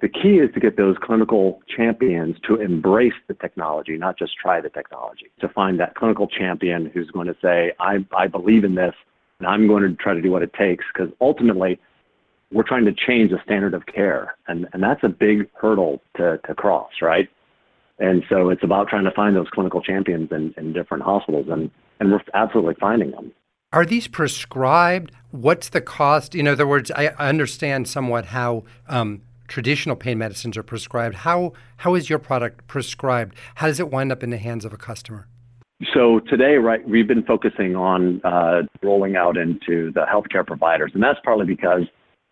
[0.00, 4.60] The key is to get those clinical champions to embrace the technology, not just try
[4.60, 5.30] the technology.
[5.40, 8.94] To find that clinical champion who's going to say, I, I believe in this
[9.38, 11.78] and I'm going to try to do what it takes because ultimately
[12.52, 14.36] we're trying to change the standard of care.
[14.46, 17.28] And, and that's a big hurdle to, to cross, right?
[17.98, 21.70] And so it's about trying to find those clinical champions in, in different hospitals, and,
[21.98, 23.32] and we're absolutely finding them.
[23.72, 25.12] Are these prescribed?
[25.30, 26.34] What's the cost?
[26.34, 31.16] In other words, I understand somewhat how um, traditional pain medicines are prescribed.
[31.16, 33.34] How, how is your product prescribed?
[33.56, 35.26] How does it wind up in the hands of a customer?
[35.92, 41.02] So today, right, we've been focusing on uh, rolling out into the healthcare providers, and
[41.02, 41.82] that's partly because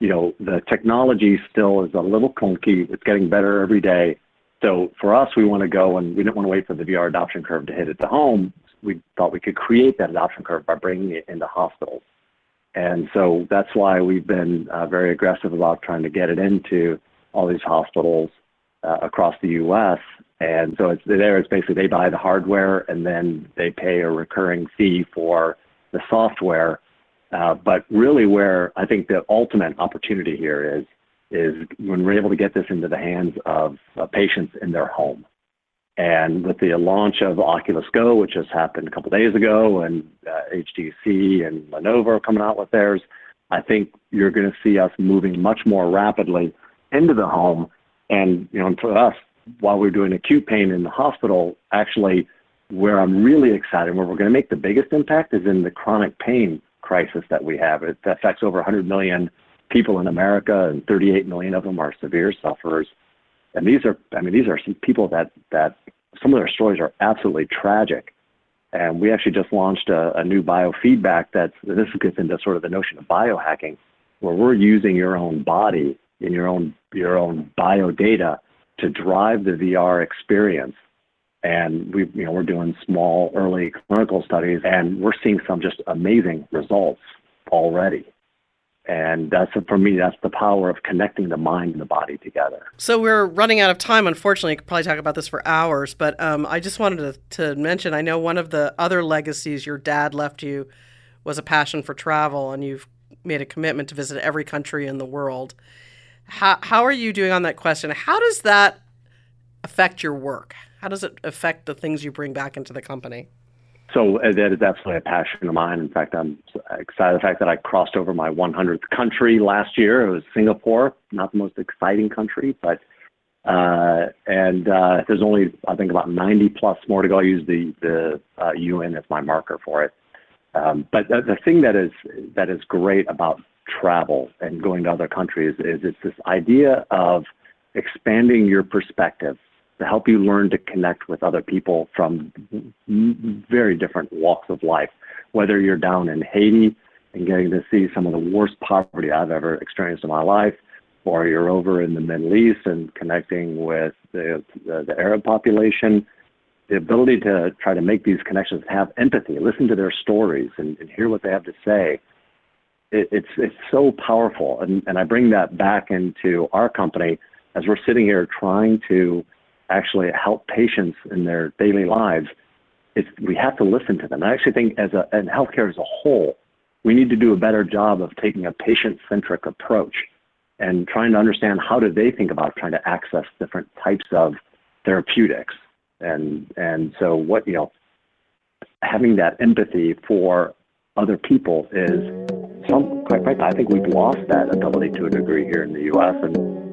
[0.05, 2.87] you know, the technology still is a little clunky.
[2.90, 4.19] It's getting better every day.
[4.61, 6.85] So for us, we want to go and we didn't want to wait for the
[6.85, 8.53] VR adoption curve to hit at the home.
[8.83, 12.03] We thought we could create that adoption curve by bringing it into hospitals.
[12.75, 17.01] And so that's why we've been uh, very aggressive about trying to get it into
[17.33, 18.29] all these hospitals
[18.83, 20.01] uh, across the U.S.
[20.40, 21.38] And so it's there.
[21.38, 25.57] It's basically they buy the hardware and then they pay a recurring fee for
[25.93, 26.81] the software
[27.64, 30.85] but really, where I think the ultimate opportunity here is
[31.31, 34.87] is when we're able to get this into the hands of uh, patients in their
[34.87, 35.27] home.
[35.97, 40.09] And with the launch of Oculus Go, which just happened a couple days ago, and
[40.29, 43.01] uh, HTC and Lenovo coming out with theirs,
[43.51, 46.53] I think you're going to see us moving much more rapidly
[46.92, 47.68] into the home
[48.11, 49.14] And you know, for us,
[49.61, 52.29] while we're doing acute pain in the hospital, actually,
[52.70, 55.70] where I'm really excited, where we're going to make the biggest impact, is in the
[55.70, 57.83] chronic pain crisis that we have.
[57.83, 59.31] It affects over 100 million
[59.70, 62.87] people in America, and 38 million of them are severe sufferers.
[63.55, 65.77] And these are, I mean, these are some people that that
[66.23, 68.14] some of their stories are absolutely tragic.
[68.73, 72.62] And we actually just launched a, a new biofeedback that's this gets into sort of
[72.62, 73.77] the notion of biohacking,
[74.20, 78.38] where we're using your own body in your own your own bio data
[78.79, 80.75] to drive the VR experience.
[81.45, 85.83] And we, you know, we're doing small early clinical studies, and we're seeing some just
[85.87, 87.01] amazing results
[87.53, 88.07] already.
[88.87, 92.67] And that's for me, that's the power of connecting the mind and the body together.
[92.79, 94.07] So we're running out of time.
[94.07, 96.97] Unfortunately, I could probably talk about this for hours, but um, I just wanted
[97.31, 97.95] to, to mention.
[97.95, 100.69] I know one of the other legacies your dad left you
[101.25, 102.87] was a passion for travel, and you've
[103.23, 105.55] made a commitment to visit every country in the world.
[106.25, 107.91] How how are you doing on that question?
[107.91, 108.81] How does that
[109.63, 110.55] affect your work?
[110.85, 113.27] How does it affect the things you bring back into the company?
[113.94, 115.79] So uh, that is absolutely a passion of mine.
[115.79, 116.37] In fact, I'm
[116.79, 120.07] excited the fact that I crossed over my 100th country last year.
[120.07, 122.81] It was Singapore, not the most exciting country, but
[123.47, 127.18] uh, and uh, there's only I think about 90 plus more to go.
[127.18, 129.94] I use the the uh, UN as my marker for it.
[130.55, 131.92] Um, but the, the thing that is
[132.37, 133.40] that is great about
[133.81, 137.25] travel and going to other countries is it's this idea of
[137.75, 139.38] expanding your perspective
[139.79, 142.33] to help you learn to connect with other people from
[143.51, 144.91] very different walks of life.
[145.33, 146.77] Whether you're down in Haiti
[147.13, 150.55] and getting to see some of the worst poverty I've ever experienced in my life,
[151.05, 156.07] or you're over in the Middle East and connecting with the, the, the Arab population,
[156.69, 160.79] the ability to try to make these connections, have empathy, listen to their stories, and,
[160.79, 162.01] and hear what they have to say.
[162.91, 167.19] It, it's it's so powerful, and, and I bring that back into our company
[167.55, 169.25] as we're sitting here trying to
[169.70, 172.27] actually help patients in their daily lives,
[172.96, 174.22] it's, we have to listen to them.
[174.22, 176.37] I actually think as a, in healthcare as a whole,
[176.85, 179.94] we need to do a better job of taking a patient-centric approach
[180.59, 184.35] and trying to understand how do they think about trying to access different types of
[184.85, 185.55] therapeutics.
[186.00, 187.72] And, and so what, you know,
[188.83, 190.55] having that empathy for
[190.96, 192.00] other people is
[192.68, 195.83] some, quite frankly, I think we've lost that ability to a degree here in the
[195.94, 196.14] U.S.
[196.22, 196.63] And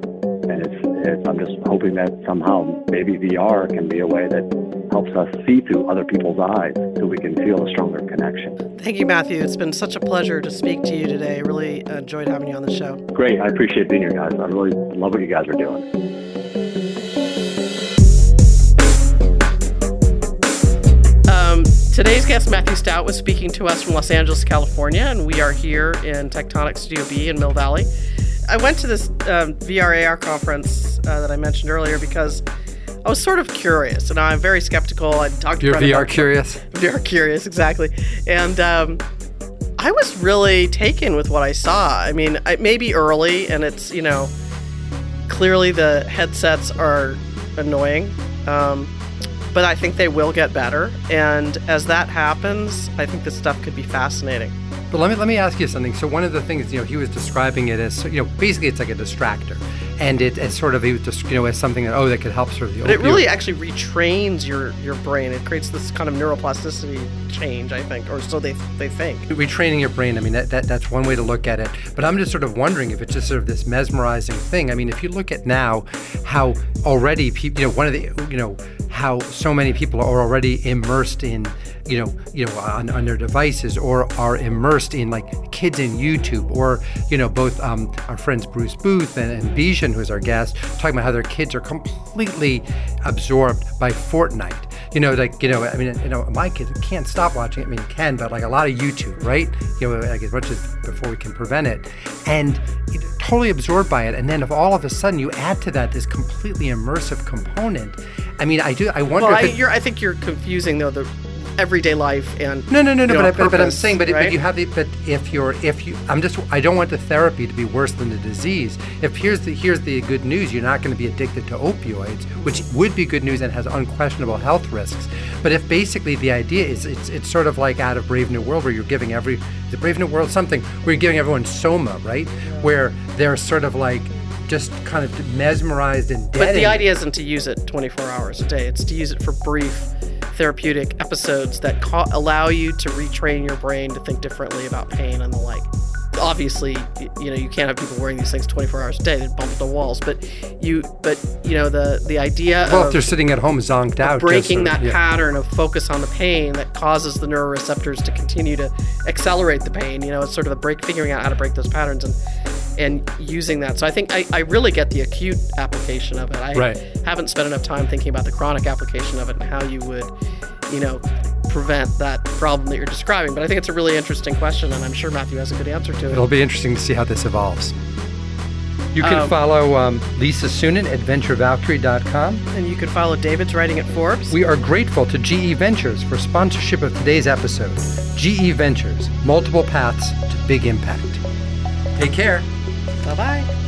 [0.44, 4.88] and it's, it's, I'm just hoping that somehow maybe VR can be a way that
[4.92, 8.78] helps us see through other people's eyes so we can feel a stronger connection.
[8.80, 9.42] Thank you, Matthew.
[9.42, 11.42] It's been such a pleasure to speak to you today.
[11.42, 12.96] Really enjoyed having you on the show.
[13.14, 13.40] Great.
[13.40, 14.34] I appreciate being here, guys.
[14.34, 15.84] I really love what you guys are doing.
[21.30, 25.42] Um, today's guest, Matthew Stoudt, was speaking to us from Los Angeles, California, and we
[25.42, 27.86] are here in Tech Tonics Studio B in Mill Valley.
[28.52, 32.44] I went to this um, VRAR conference uh, that I mentioned earlier because
[33.06, 35.22] I was sort of curious, and I'm very skeptical.
[35.22, 36.58] I talked to You're VR curious.
[36.72, 37.88] VR curious, exactly.
[38.28, 38.98] And um,
[39.80, 41.98] I was really taken with what I saw.
[41.98, 44.28] I mean, it may be early, and it's you know,
[45.30, 47.16] clearly the headsets are
[47.56, 48.14] annoying.
[48.48, 48.86] Um,
[49.54, 50.92] but I think they will get better.
[51.10, 54.52] And as that happens, I think this stuff could be fascinating.
[54.92, 55.94] But let me let me ask you something.
[55.94, 58.68] So one of the things you know he was describing it as you know basically
[58.68, 59.58] it's like a distractor,
[60.02, 62.20] and it as sort of he was just you know as something that oh that
[62.20, 62.82] could help sort of the.
[62.82, 65.32] But it really actually retrains your your brain.
[65.32, 69.18] It creates this kind of neuroplasticity change, I think, or so they they think.
[69.30, 70.18] Retraining your brain.
[70.18, 71.70] I mean that, that that's one way to look at it.
[71.96, 74.72] But I'm just sort of wondering if it's just sort of this mesmerizing thing.
[74.72, 75.86] I mean, if you look at now
[76.26, 76.54] how
[76.86, 78.58] already people you know one of the you know
[78.92, 81.48] how so many people are already immersed in
[81.88, 85.92] you know, you know, on, on their devices or are immersed in like kids in
[85.92, 90.20] YouTube or, you know, both um, our friends Bruce Booth and, and Bijan, who's our
[90.20, 92.64] guest, talking about how their kids are completely
[93.06, 94.71] absorbed by Fortnite.
[94.94, 97.68] You know, like, you know, I mean, you know, my kids can't stop watching it.
[97.68, 99.50] I mean, can, but like a lot of YouTube, right?
[99.80, 101.90] You know, like as much as before we can prevent it.
[102.26, 102.60] And
[103.22, 104.16] totally absorbed by it.
[104.16, 107.96] And then if all of a sudden you add to that this completely immersive component,
[108.40, 111.08] I mean, I do, I wonder well, if I, I think you're confusing though the
[111.58, 114.10] everyday life and no no no no know, but, I, but, but, I'm saying but,
[114.10, 114.26] right?
[114.26, 116.98] but you have the but if you're if you I'm just I don't want the
[116.98, 120.64] therapy to be worse than the disease if here's the here's the good news you're
[120.64, 124.38] not going to be addicted to opioids which would be good news and has unquestionable
[124.38, 125.08] health risks
[125.44, 128.42] but if basically the idea is it's it's sort of like out of Brave New
[128.42, 129.40] World where you're giving every
[129.72, 132.28] the Brave New World something where you're giving everyone soma right
[132.62, 134.02] where they're sort of like
[134.48, 136.40] just kind of mesmerized and dead.
[136.40, 138.68] But the idea isn't to use it 24 hours a day.
[138.68, 139.94] It's to use it for brief
[140.46, 145.22] therapeutic episodes that ca- allow you to retrain your brain to think differently about pain
[145.22, 145.62] and the like.
[146.20, 146.76] obviously,
[147.20, 149.18] you know, you can't have people wearing these things 24 hours a day.
[149.18, 150.00] They bump the walls.
[150.00, 150.18] But
[150.64, 154.00] you, but you know, the the idea Well, of if they're sitting at home zonked
[154.00, 154.92] out, breaking that yeah.
[154.92, 158.70] pattern of focus on the pain that causes the neuroreceptors to continue to
[159.08, 160.02] accelerate the pain.
[160.02, 162.14] You know, it's sort of a break, figuring out how to break those patterns and
[162.78, 163.78] and using that.
[163.80, 166.38] So I think I, I really get the acute application of it.
[166.38, 166.78] I Right.
[167.06, 170.04] haven't spent enough time thinking about the chronic application of it and how you would,
[170.72, 171.00] you know,
[171.50, 173.34] prevent that problem that you're describing.
[173.34, 175.68] But I think it's a really interesting question, and I'm sure Matthew has a good
[175.68, 176.12] answer to it.
[176.14, 177.74] It'll be interesting to see how this evolves.
[178.94, 182.36] You can Um, follow um, Lisa Suennen at venturevalkyrie.com.
[182.56, 184.34] And you can follow David's writing at Forbes.
[184.34, 187.72] We are grateful to GE Ventures for sponsorship of today's episode.
[188.18, 191.04] GE Ventures, multiple paths to big impact.
[192.00, 192.42] Take care.
[193.12, 193.61] Bye bye.